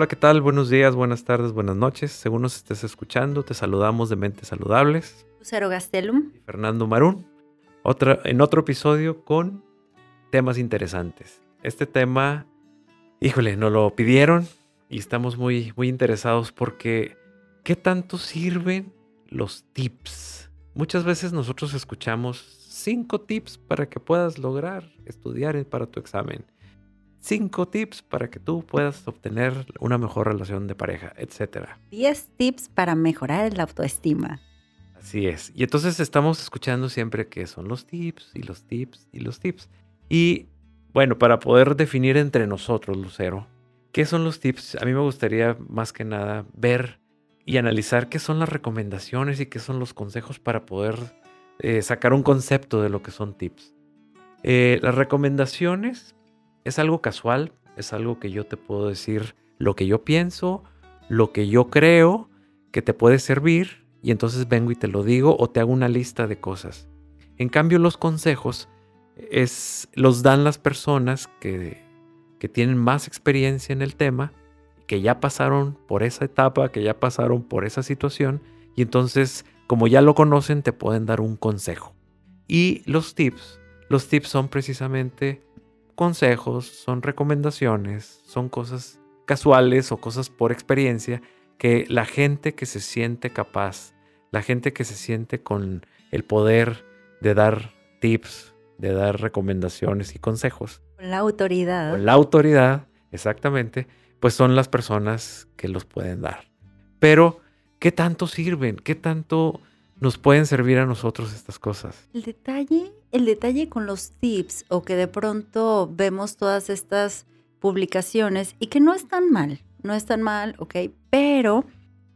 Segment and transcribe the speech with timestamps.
[0.00, 0.40] Hola, ¿qué tal?
[0.40, 2.10] Buenos días, buenas tardes, buenas noches.
[2.10, 5.26] Según nos estés escuchando, te saludamos de Mentes Saludables.
[5.38, 6.30] Lucero Gastelum.
[6.34, 7.26] Y Fernando Marún.
[7.82, 9.62] Otra, en otro episodio con
[10.30, 11.42] temas interesantes.
[11.62, 12.46] Este tema,
[13.20, 14.48] híjole, nos lo pidieron
[14.88, 17.18] y estamos muy, muy interesados porque
[17.62, 18.94] ¿qué tanto sirven
[19.28, 20.50] los tips?
[20.72, 22.38] Muchas veces nosotros escuchamos
[22.70, 26.49] cinco tips para que puedas lograr estudiar para tu examen.
[27.20, 31.68] Cinco tips para que tú puedas obtener una mejor relación de pareja, etc.
[31.90, 34.40] Diez tips para mejorar la autoestima.
[34.96, 35.52] Así es.
[35.54, 39.68] Y entonces estamos escuchando siempre que son los tips y los tips y los tips.
[40.08, 40.46] Y
[40.92, 43.46] bueno, para poder definir entre nosotros, Lucero,
[43.92, 44.76] ¿qué son los tips?
[44.76, 47.00] A mí me gustaría más que nada ver
[47.44, 50.96] y analizar qué son las recomendaciones y qué son los consejos para poder
[51.58, 53.74] eh, sacar un concepto de lo que son tips.
[54.42, 56.14] Eh, las recomendaciones
[56.64, 60.62] es algo casual, es algo que yo te puedo decir lo que yo pienso,
[61.08, 62.28] lo que yo creo
[62.72, 65.88] que te puede servir y entonces vengo y te lo digo o te hago una
[65.88, 66.88] lista de cosas.
[67.36, 68.68] En cambio los consejos
[69.16, 71.82] es, los dan las personas que,
[72.38, 74.32] que tienen más experiencia en el tema,
[74.86, 78.42] que ya pasaron por esa etapa, que ya pasaron por esa situación
[78.76, 81.94] y entonces como ya lo conocen te pueden dar un consejo.
[82.48, 85.42] Y los tips, los tips son precisamente
[86.00, 91.20] consejos, son recomendaciones, son cosas casuales o cosas por experiencia
[91.58, 93.92] que la gente que se siente capaz,
[94.30, 96.86] la gente que se siente con el poder
[97.20, 100.80] de dar tips, de dar recomendaciones y consejos.
[100.96, 101.90] Con la autoridad.
[101.90, 103.86] Con la autoridad, exactamente,
[104.20, 106.50] pues son las personas que los pueden dar.
[106.98, 107.40] Pero,
[107.78, 108.76] ¿qué tanto sirven?
[108.76, 109.60] ¿Qué tanto
[109.96, 112.08] nos pueden servir a nosotros estas cosas?
[112.14, 117.26] El detalle el detalle con los tips o que de pronto vemos todas estas
[117.58, 120.76] publicaciones y que no están mal, no están mal, ok,
[121.10, 121.64] pero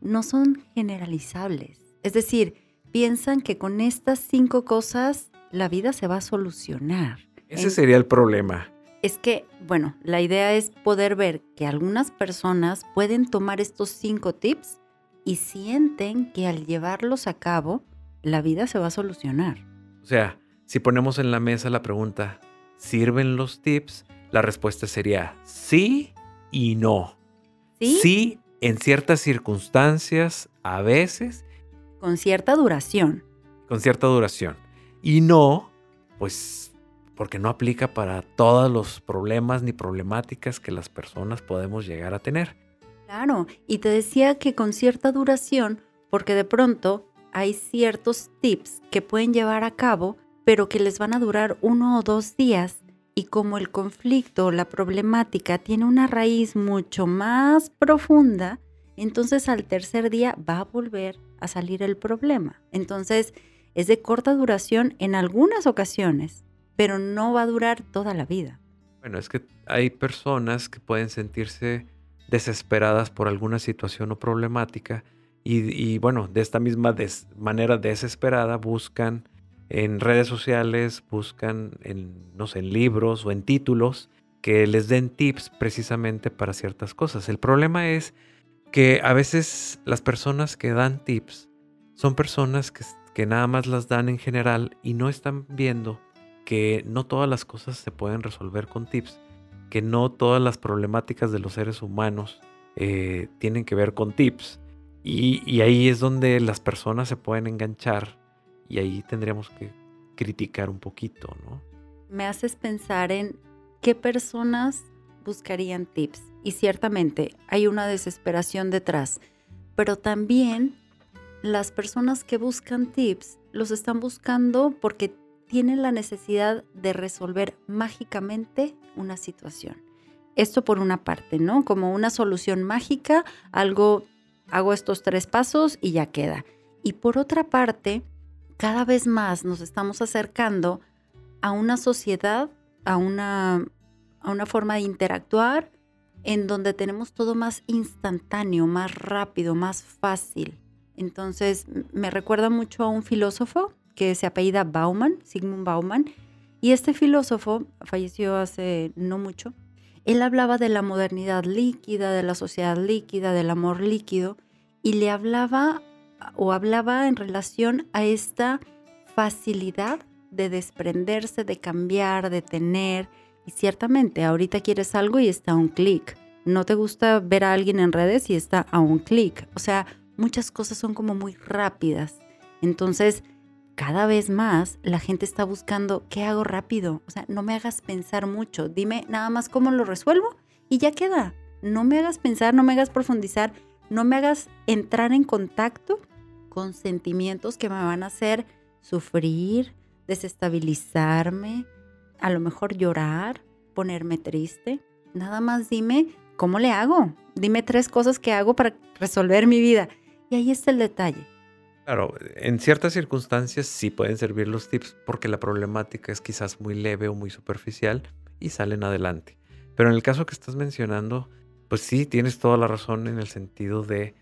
[0.00, 1.78] no son generalizables.
[2.02, 2.54] Es decir,
[2.92, 7.19] piensan que con estas cinco cosas la vida se va a solucionar.
[7.48, 8.69] Ese sería el problema.
[9.02, 14.34] Es que, bueno, la idea es poder ver que algunas personas pueden tomar estos cinco
[14.34, 14.80] tips
[15.24, 17.82] y sienten que al llevarlos a cabo,
[18.22, 19.58] la vida se va a solucionar.
[20.02, 22.41] O sea, si ponemos en la mesa la pregunta,
[22.76, 24.04] ¿sirven los tips?
[24.30, 26.12] La respuesta sería sí
[26.50, 27.16] y no.
[27.78, 27.98] Sí.
[28.00, 31.44] Sí en ciertas circunstancias, a veces.
[32.00, 33.22] Con cierta duración.
[33.69, 34.56] Con cierta duración.
[35.02, 35.70] Y no,
[36.19, 36.72] pues
[37.14, 42.19] porque no aplica para todos los problemas ni problemáticas que las personas podemos llegar a
[42.19, 42.56] tener.
[43.06, 49.02] Claro, y te decía que con cierta duración, porque de pronto hay ciertos tips que
[49.02, 52.78] pueden llevar a cabo pero que les van a durar uno o dos días
[53.15, 58.60] y como el conflicto o la problemática tiene una raíz mucho más profunda,
[58.97, 62.60] entonces al tercer día va a volver a salir el problema.
[62.72, 63.34] Entonces
[63.75, 66.44] es de corta duración en algunas ocasiones,
[66.76, 68.61] pero no va a durar toda la vida.
[69.00, 71.87] Bueno, es que hay personas que pueden sentirse
[72.28, 75.05] desesperadas por alguna situación o problemática
[75.47, 76.97] y, bueno, de esta misma
[77.37, 79.28] manera desesperada buscan
[79.69, 84.10] en redes sociales, buscan en, no sé, en libros o en títulos
[84.41, 87.28] que les den tips precisamente para ciertas cosas.
[87.28, 88.14] El problema es
[88.72, 91.48] que a veces las personas que dan tips
[91.94, 96.00] son personas que, que nada más las dan en general y no están viendo
[96.44, 99.19] que no todas las cosas se pueden resolver con tips,
[99.70, 102.41] que no todas las problemáticas de los seres humanos
[102.76, 104.60] eh, tienen que ver con tips.
[105.02, 108.19] Y, y ahí es donde las personas se pueden enganchar
[108.69, 109.70] y ahí tendríamos que
[110.16, 111.60] criticar un poquito, ¿no?
[112.08, 113.36] Me haces pensar en
[113.80, 114.84] qué personas
[115.25, 116.22] buscarían tips.
[116.42, 119.20] Y ciertamente hay una desesperación detrás,
[119.75, 120.76] pero también
[121.42, 125.14] las personas que buscan tips los están buscando porque
[125.46, 129.76] tienen la necesidad de resolver mágicamente una situación.
[130.37, 131.64] Esto por una parte, ¿no?
[131.64, 134.05] Como una solución mágica, algo,
[134.50, 136.44] hago estos tres pasos y ya queda.
[136.82, 138.02] Y por otra parte,
[138.56, 140.80] cada vez más nos estamos acercando
[141.40, 142.50] a una sociedad,
[142.84, 143.64] a una,
[144.20, 145.70] a una forma de interactuar
[146.22, 150.58] en donde tenemos todo más instantáneo, más rápido, más fácil.
[150.96, 156.06] Entonces, me recuerda mucho a un filósofo que se apellida Bauman, Sigmund Bauman,
[156.60, 159.52] y este filósofo falleció hace no mucho.
[160.04, 164.36] Él hablaba de la modernidad líquida, de la sociedad líquida, del amor líquido,
[164.82, 165.82] y le hablaba
[166.37, 168.61] o hablaba en relación a esta
[169.15, 170.00] facilidad
[170.31, 173.09] de desprenderse, de cambiar, de tener.
[173.47, 176.17] Y ciertamente, ahorita quieres algo y está un clic.
[176.44, 179.49] no te gusta ver a alguien en redes y está a un clic.
[179.55, 179.87] O sea,
[180.17, 182.19] muchas cosas son como muy rápidas.
[182.61, 183.23] Entonces,
[183.75, 187.03] cada vez más la gente está buscando qué hago rápido.
[187.06, 188.69] O sea, no me hagas pensar mucho.
[188.69, 190.37] Dime nada más cómo lo resuelvo
[190.69, 191.35] y ya queda.
[191.62, 193.53] No me hagas pensar, no me hagas profundizar,
[193.88, 196.00] no me hagas entrar en contacto
[196.54, 198.46] con sentimientos que me van a hacer
[198.80, 199.74] sufrir,
[200.06, 201.66] desestabilizarme,
[202.20, 203.42] a lo mejor llorar,
[203.74, 204.78] ponerme triste.
[205.14, 207.12] Nada más dime cómo le hago.
[207.34, 209.88] Dime tres cosas que hago para resolver mi vida.
[210.30, 211.26] Y ahí está el detalle.
[211.86, 216.76] Claro, en ciertas circunstancias sí pueden servir los tips porque la problemática es quizás muy
[216.76, 218.04] leve o muy superficial
[218.38, 219.36] y salen adelante.
[219.74, 221.28] Pero en el caso que estás mencionando,
[221.68, 224.14] pues sí, tienes toda la razón en el sentido de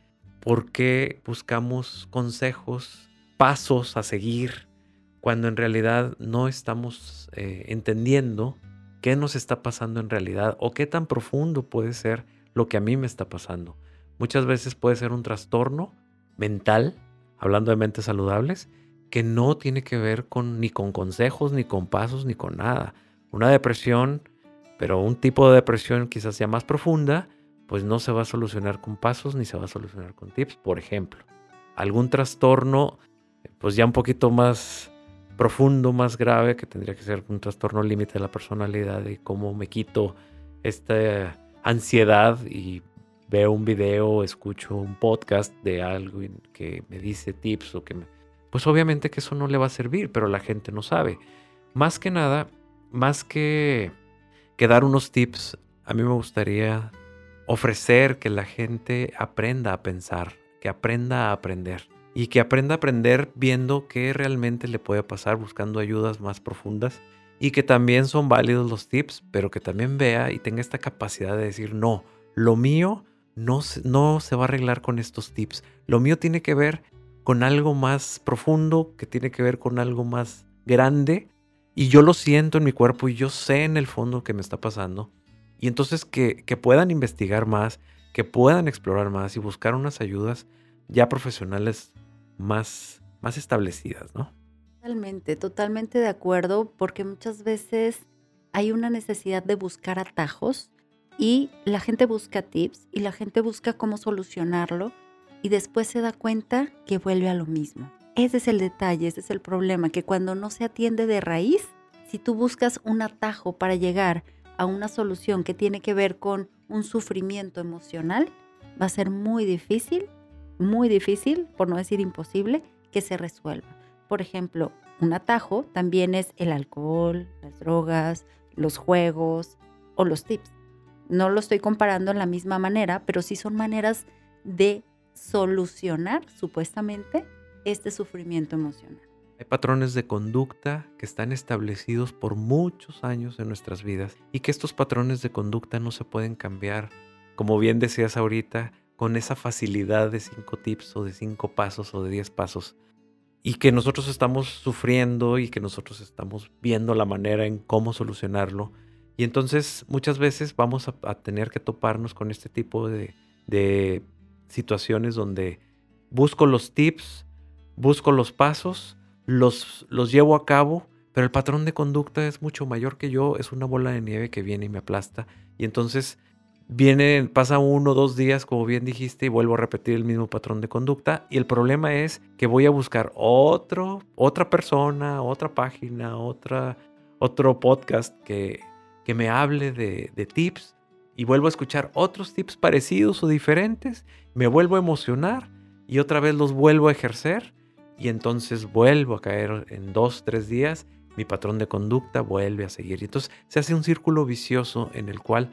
[0.43, 4.67] por qué buscamos consejos, pasos a seguir,
[5.21, 8.59] cuando en realidad no estamos eh, entendiendo
[9.00, 12.81] qué nos está pasando en realidad o qué tan profundo puede ser lo que a
[12.81, 13.77] mí me está pasando.
[14.19, 15.93] Muchas veces puede ser un trastorno
[16.37, 16.97] mental
[17.39, 18.69] hablando de mentes saludables,
[19.11, 22.94] que no tiene que ver con, ni con consejos, ni con pasos, ni con nada.
[23.31, 24.29] Una depresión,
[24.79, 27.29] pero un tipo de depresión quizás sea más profunda,
[27.73, 30.57] pues no se va a solucionar con pasos ni se va a solucionar con tips,
[30.57, 31.25] por ejemplo.
[31.75, 32.99] Algún trastorno,
[33.57, 34.93] pues ya un poquito más
[35.39, 39.55] profundo, más grave, que tendría que ser un trastorno límite de la personalidad y cómo
[39.55, 40.15] me quito
[40.63, 42.83] esta ansiedad y
[43.31, 46.21] veo un video, escucho un podcast de algo
[46.53, 47.97] que me dice tips o que.
[48.51, 51.19] Pues obviamente que eso no le va a servir, pero la gente no sabe.
[51.73, 52.49] Más que nada,
[52.91, 53.93] más que,
[54.59, 56.93] que dar unos tips, a mí me gustaría
[57.47, 62.77] ofrecer que la gente aprenda a pensar, que aprenda a aprender y que aprenda a
[62.77, 67.00] aprender viendo qué realmente le puede pasar, buscando ayudas más profundas
[67.39, 71.37] y que también son válidos los tips, pero que también vea y tenga esta capacidad
[71.37, 72.05] de decir, no,
[72.35, 73.05] lo mío
[73.35, 75.65] no, no se va a arreglar con estos tips.
[75.87, 76.83] Lo mío tiene que ver
[77.25, 81.29] con algo más profundo, que tiene que ver con algo más grande.
[81.75, 84.41] Y yo lo siento en mi cuerpo y yo sé en el fondo que me
[84.41, 85.11] está pasando.
[85.62, 87.79] Y entonces que, puedan investigar más,
[88.12, 90.49] que puedan explorar más y buscar unas ayudas
[90.88, 91.93] ya profesionales
[92.37, 94.32] más, más establecidas, ¿no?
[94.81, 98.00] Totalmente, totalmente de acuerdo, porque muchas veces
[98.53, 100.73] hay una necesidad de buscar atajos
[101.17, 104.93] y la gente busca tips y la gente busca cómo solucionarlo
[105.43, 107.88] y después se da cuenta que vuelve a lo mismo.
[108.17, 111.69] Ese es el detalle, ese es el problema, que cuando no se atiende de raíz,
[112.08, 114.25] si tú buscas un atajo para llegar
[114.57, 118.29] a una solución que tiene que ver con un sufrimiento emocional,
[118.81, 120.07] va a ser muy difícil,
[120.59, 123.69] muy difícil, por no decir imposible, que se resuelva.
[124.09, 129.59] Por ejemplo, un atajo también es el alcohol, las drogas, los juegos
[129.97, 130.53] o los tips.
[131.09, 134.07] No lo estoy comparando en la misma manera, pero sí son maneras
[134.45, 134.83] de
[135.15, 137.27] solucionar supuestamente
[137.65, 139.12] este sufrimiento emocional.
[139.38, 144.50] Hay patrones de conducta que están establecidos por muchos años en nuestras vidas y que
[144.50, 146.90] estos patrones de conducta no se pueden cambiar,
[147.34, 152.05] como bien decías ahorita, con esa facilidad de cinco tips o de cinco pasos o
[152.05, 152.76] de diez pasos.
[153.43, 158.73] Y que nosotros estamos sufriendo y que nosotros estamos viendo la manera en cómo solucionarlo
[159.17, 163.15] y entonces muchas veces vamos a, tener que toparnos con este tipo de,
[163.46, 164.03] de,
[164.48, 165.60] situaciones donde
[166.10, 167.24] busco los tips,
[167.77, 172.67] busco los pasos, los, los llevo a cabo, pero el patrón de conducta es mucho
[172.67, 175.26] mayor que yo, es una bola de nieve que viene y me aplasta.
[175.58, 176.19] Y entonces
[176.69, 180.26] viene, pasa uno o dos días, como bien dijiste, y vuelvo a repetir el mismo
[180.29, 181.26] patrón de conducta.
[181.31, 186.76] Y el problema es que voy a buscar otro, otra persona, otra página, otra,
[187.19, 188.60] otro podcast que
[189.05, 190.76] que me hable de, tips
[191.17, 195.50] y vuelvo a escuchar otros tips parecidos o diferentes, me vuelvo a emocionar
[195.86, 197.52] y otra vez los vuelvo a ejercer
[197.99, 202.69] y entonces vuelvo a caer en dos, tres días, mi patrón de conducta vuelve a
[202.69, 203.03] seguir.
[203.03, 205.51] Y entonces se hace un círculo vicioso en el cual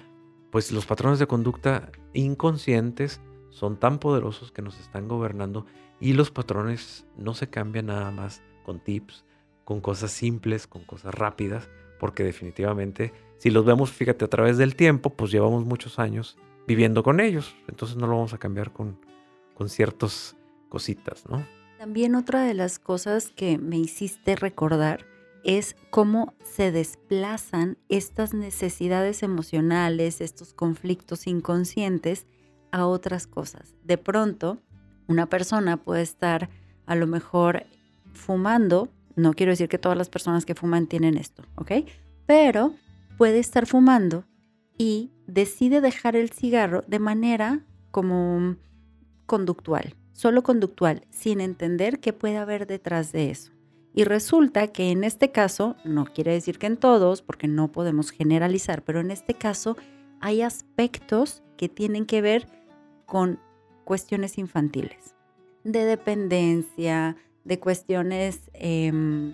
[0.51, 5.65] pues los patrones de conducta inconscientes son tan poderosos que nos están gobernando
[5.99, 9.25] y los patrones no se cambian nada más con tips,
[9.63, 11.69] con cosas simples, con cosas rápidas,
[11.99, 17.03] porque definitivamente si los vemos, fíjate, a través del tiempo, pues llevamos muchos años viviendo
[17.03, 17.55] con ellos.
[17.67, 18.99] Entonces no lo vamos a cambiar con,
[19.53, 20.35] con ciertas
[20.69, 21.45] cositas, ¿no?
[21.79, 25.05] También otra de las cosas que me hiciste recordar
[25.45, 32.25] es cómo se desplazan estas necesidades emocionales, estos conflictos inconscientes
[32.73, 33.77] a otras cosas.
[33.85, 34.57] De pronto,
[35.07, 36.49] una persona puede estar
[36.85, 37.65] a lo mejor
[38.11, 41.71] fumando, no quiero decir que todas las personas que fuman tienen esto, ¿ok?
[42.25, 42.73] Pero
[43.17, 44.25] puede estar fumando
[44.77, 48.57] y decide dejar el cigarro de manera como
[49.25, 53.53] conductual, solo conductual, sin entender qué puede haber detrás de eso.
[53.93, 58.11] Y resulta que en este caso, no quiere decir que en todos, porque no podemos
[58.11, 59.77] generalizar, pero en este caso
[60.19, 62.49] hay aspectos que tienen que ver
[63.05, 63.39] con
[63.85, 65.15] cuestiones infantiles,
[65.63, 69.33] de dependencia, de cuestiones em,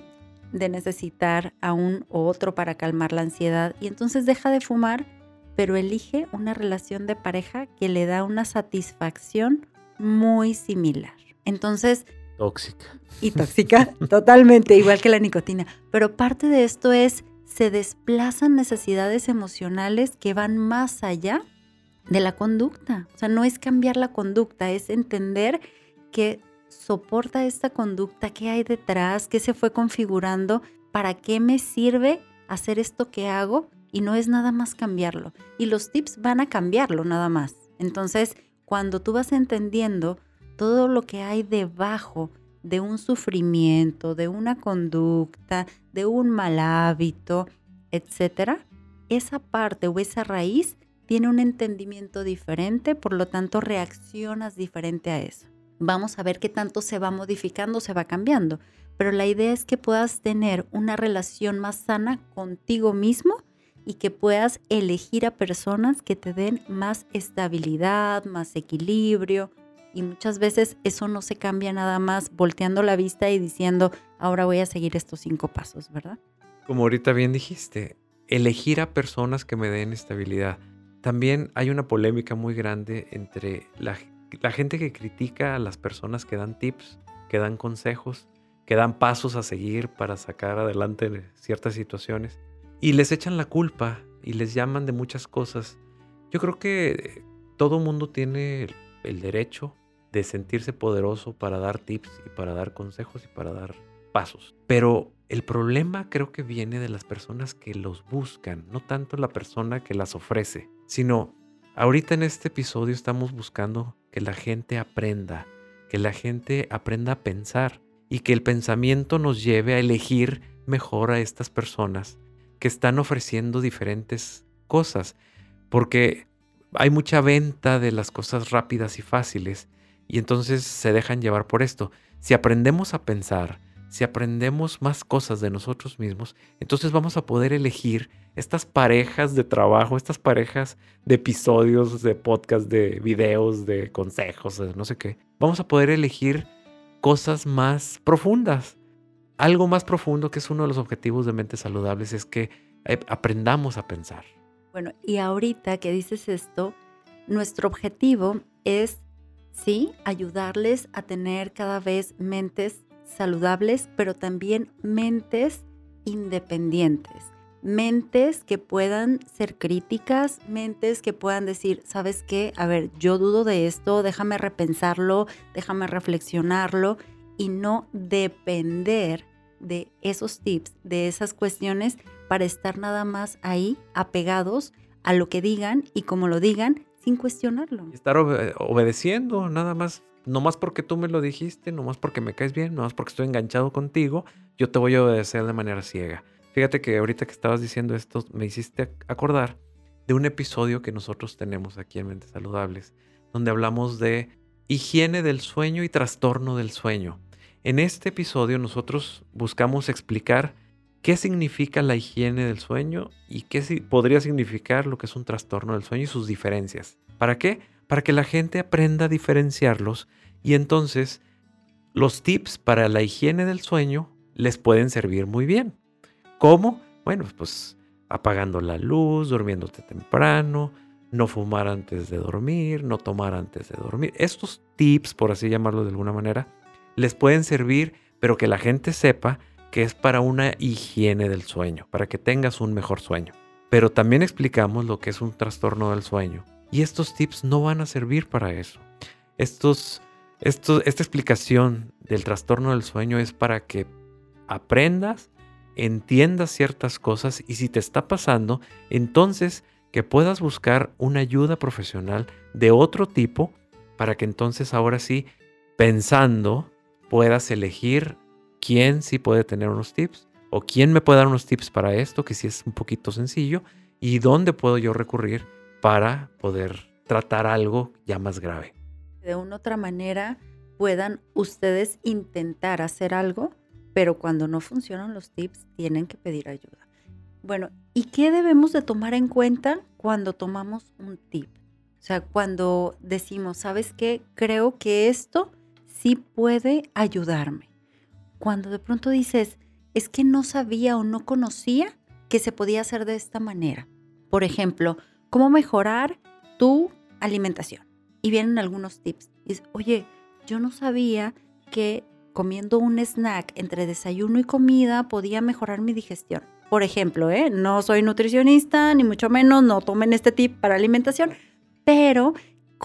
[0.52, 5.08] de necesitar a un u otro para calmar la ansiedad y entonces deja de fumar,
[5.56, 9.66] pero elige una relación de pareja que le da una satisfacción
[9.98, 11.14] muy similar.
[11.46, 12.06] Entonces...
[12.38, 13.00] Tóxica.
[13.22, 15.66] Y tóxica, totalmente, igual que la nicotina.
[15.92, 21.44] Pero parte de esto es, se desplazan necesidades emocionales que van más allá
[22.10, 23.08] de la conducta.
[23.16, 25.62] O sea, no es cambiar la conducta, es entender
[26.12, 30.62] que soporta esta conducta, qué hay detrás, qué se fue configurando,
[30.92, 35.34] para qué me sirve hacer esto que hago y no es nada más cambiarlo.
[35.58, 37.56] Y los tips van a cambiarlo nada más.
[37.80, 38.36] Entonces,
[38.66, 40.18] cuando tú vas entendiendo
[40.58, 42.32] todo lo que hay debajo
[42.64, 47.48] de un sufrimiento, de una conducta, de un mal hábito,
[47.92, 48.66] etcétera,
[49.10, 55.22] esa parte o esa raíz tiene un entendimiento diferente, por lo tanto reaccionas diferente a
[55.22, 55.48] eso.
[55.78, 58.60] Vamos a ver qué tanto se va modificando, se va cambiando,
[58.98, 63.36] pero la idea es que puedas tener una relación más sana contigo mismo
[63.86, 69.52] y que puedas elegir a personas que te den más estabilidad, más equilibrio.
[69.94, 74.46] Y muchas veces eso no se cambia nada más volteando la vista y diciendo, ahora
[74.46, 76.20] voy a seguir estos cinco pasos, ¿verdad?
[76.68, 77.96] Como ahorita bien dijiste,
[78.28, 80.60] elegir a personas que me den estabilidad.
[81.02, 83.98] También hay una polémica muy grande entre la,
[84.42, 87.00] la gente que critica a las personas que dan tips,
[87.30, 88.28] que dan consejos,
[88.66, 92.40] que dan pasos a seguir para sacar adelante ciertas situaciones
[92.82, 95.78] y les echan la culpa y les llaman de muchas cosas.
[96.32, 97.24] Yo creo que
[97.58, 98.68] todo mundo tiene
[99.04, 99.76] el derecho
[100.12, 103.76] de sentirse poderoso para dar tips y para dar consejos y para dar
[104.12, 104.56] pasos.
[104.68, 109.30] Pero el problema creo que viene de las personas que los buscan, no tanto la
[109.30, 111.36] persona que las ofrece, sino
[111.76, 115.48] ahorita en este episodio estamos buscando que la gente aprenda,
[115.90, 121.12] que la gente aprenda a pensar y que el pensamiento nos lleve a elegir mejor
[121.12, 122.20] a estas personas
[122.66, 125.16] que están ofreciendo diferentes cosas,
[125.70, 126.26] porque
[126.74, 129.70] hay mucha venta de las cosas rápidas y fáciles
[130.08, 131.92] y entonces se dejan llevar por esto.
[132.20, 137.54] Si aprendemos a pensar, si aprendemos más cosas de nosotros mismos, entonces vamos a poder
[137.54, 144.58] elegir estas parejas de trabajo, estas parejas de episodios, de podcast, de videos, de consejos,
[144.58, 145.20] de no sé qué.
[145.38, 146.48] Vamos a poder elegir
[147.00, 148.76] cosas más profundas
[149.38, 152.50] algo más profundo que es uno de los objetivos de mentes saludables es que
[152.86, 154.24] eh, aprendamos a pensar.
[154.72, 156.74] Bueno, y ahorita que dices esto,
[157.28, 159.00] nuestro objetivo es,
[159.52, 165.64] sí, ayudarles a tener cada vez mentes saludables, pero también mentes
[166.06, 167.24] independientes,
[167.62, 172.54] mentes que puedan ser críticas, mentes que puedan decir, ¿sabes qué?
[172.58, 176.98] A ver, yo dudo de esto, déjame repensarlo, déjame reflexionarlo
[177.38, 179.26] y no depender
[179.60, 184.74] de esos tips, de esas cuestiones para estar nada más ahí apegados
[185.04, 187.88] a lo que digan y como lo digan sin cuestionarlo.
[187.94, 192.34] Estar obedeciendo nada más, no más porque tú me lo dijiste, no más porque me
[192.34, 194.26] caes bien, no más porque estoy enganchado contigo,
[194.58, 196.24] yo te voy a obedecer de manera ciega.
[196.54, 199.58] Fíjate que ahorita que estabas diciendo esto me hiciste acordar
[200.08, 202.94] de un episodio que nosotros tenemos aquí en Mentes Saludables,
[203.34, 204.30] donde hablamos de
[204.68, 207.20] higiene del sueño y trastorno del sueño.
[207.66, 210.54] En este episodio nosotros buscamos explicar
[211.02, 215.74] qué significa la higiene del sueño y qué podría significar lo que es un trastorno
[215.74, 217.00] del sueño y sus diferencias.
[217.18, 217.62] ¿Para qué?
[217.88, 220.08] Para que la gente aprenda a diferenciarlos
[220.44, 221.24] y entonces
[221.96, 225.74] los tips para la higiene del sueño les pueden servir muy bien.
[226.38, 226.80] ¿Cómo?
[227.04, 227.78] Bueno, pues
[228.10, 230.72] apagando la luz, durmiéndote temprano,
[231.10, 234.14] no fumar antes de dormir, no tomar antes de dormir.
[234.18, 236.48] Estos tips, por así llamarlo de alguna manera,
[236.96, 239.40] les pueden servir, pero que la gente sepa
[239.72, 243.34] que es para una higiene del sueño, para que tengas un mejor sueño.
[243.70, 246.46] Pero también explicamos lo que es un trastorno del sueño.
[246.72, 248.80] Y estos tips no van a servir para eso.
[249.38, 250.02] Esta
[250.42, 253.86] explicación del trastorno del sueño es para que
[254.48, 255.30] aprendas,
[255.76, 262.28] entiendas ciertas cosas y si te está pasando, entonces que puedas buscar una ayuda profesional
[262.54, 263.52] de otro tipo
[263.98, 265.26] para que entonces ahora sí,
[265.78, 266.70] pensando,
[267.10, 268.18] puedas elegir
[268.60, 272.24] quién sí puede tener unos tips o quién me puede dar unos tips para esto,
[272.24, 273.64] que sí es un poquito sencillo,
[274.00, 275.46] y dónde puedo yo recurrir
[275.82, 278.74] para poder tratar algo ya más grave.
[279.22, 280.38] De una otra manera
[280.78, 283.52] puedan ustedes intentar hacer algo,
[283.94, 286.88] pero cuando no funcionan los tips tienen que pedir ayuda.
[287.44, 291.50] Bueno, ¿y qué debemos de tomar en cuenta cuando tomamos un tip?
[292.00, 294.22] O sea, cuando decimos, ¿sabes qué?
[294.36, 295.52] Creo que esto
[296.06, 297.68] sí puede ayudarme.
[298.38, 299.58] Cuando de pronto dices,
[299.96, 301.98] es que no sabía o no conocía
[302.30, 303.88] que se podía hacer de esta manera.
[304.30, 304.98] Por ejemplo,
[305.32, 306.20] cómo mejorar
[306.60, 307.88] tu alimentación.
[308.22, 309.32] Y vienen algunos tips.
[309.46, 310.06] Dices, oye,
[310.46, 311.34] yo no sabía
[311.72, 316.44] que comiendo un snack entre desayuno y comida podía mejorar mi digestión.
[316.70, 317.50] Por ejemplo, ¿eh?
[317.50, 321.32] no soy nutricionista, ni mucho menos, no tomen este tip para alimentación,
[321.84, 322.36] pero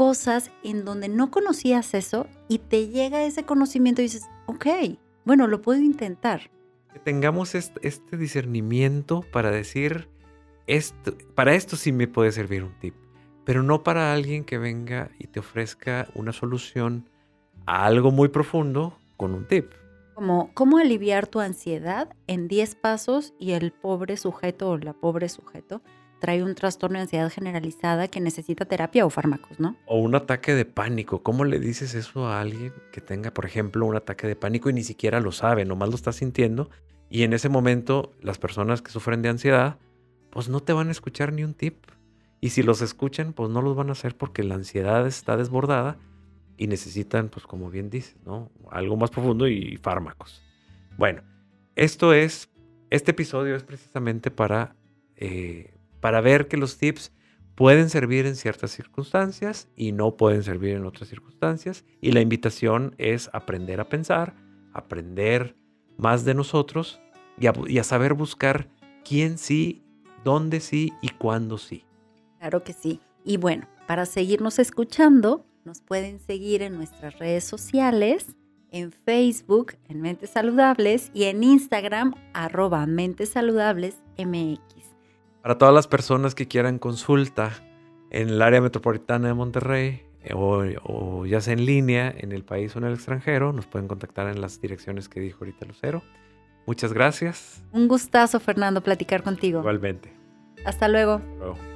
[0.00, 4.66] cosas en donde no conocías eso y te llega ese conocimiento y dices, ok,
[5.26, 6.50] bueno, lo puedo intentar.
[6.90, 10.09] Que tengamos este, discernimiento para decir,
[10.66, 12.95] esto, para esto sí me puede servir un tip,
[13.45, 17.07] pero no para alguien que venga y te ofrezca una solución
[17.66, 19.71] a algo muy profundo con un tip.
[20.14, 25.28] Como cómo aliviar tu ansiedad en 10 pasos y el pobre sujeto o la pobre
[25.28, 25.83] sujeto
[26.21, 29.77] trae un trastorno de ansiedad generalizada que necesita terapia o fármacos, ¿no?
[29.87, 31.23] O un ataque de pánico.
[31.23, 34.75] ¿Cómo le dices eso a alguien que tenga, por ejemplo, un ataque de pánico y
[34.75, 36.71] ni siquiera lo sabe, nomás lo está sintiendo?
[37.09, 39.79] Y en ese momento las personas que sufren de ansiedad,
[40.31, 41.87] pues no te van a escuchar ni un tip.
[42.41, 45.99] Y si los escuchan, pues no los van a hacer porque la ansiedad está desbordada
[46.57, 48.50] y necesitan, pues como bien dices, ¿no?
[48.71, 50.43] Algo más profundo y fármacos.
[50.97, 51.23] Bueno,
[51.75, 52.50] esto es,
[52.91, 54.77] este episodio es precisamente para,
[55.17, 57.12] eh, para ver que los tips
[57.54, 61.85] pueden servir en ciertas circunstancias y no pueden servir en otras circunstancias.
[62.00, 64.35] Y la invitación es aprender a pensar,
[64.73, 65.57] aprender
[65.99, 67.00] más de nosotros
[67.38, 68.69] y a, saber buscar
[69.04, 69.83] quién sí,
[70.25, 71.85] dónde sí y cuándo sí.
[72.38, 73.00] Claro que sí.
[73.25, 78.26] Y bueno, para seguirnos escuchando, nos pueden seguir en nuestras redes sociales,
[78.71, 84.79] en Facebook, en Mentes Saludables, y en Instagram, arroba Mentes Saludables MX.
[85.43, 87.53] Para todas las personas que quieran consulta
[88.11, 92.45] en el área metropolitana de Monterrey, eh, o, o, ya sea en línea, en el
[92.45, 96.03] país o en el extranjero, nos pueden contactar en las direcciones que dijo ahorita Lucero.
[96.67, 97.65] Muchas gracias.
[97.73, 99.61] Un gustazo, Fernando, platicar contigo.
[99.61, 100.13] Igualmente.
[100.65, 101.15] Hasta luego.
[101.15, 101.70] Hasta luego.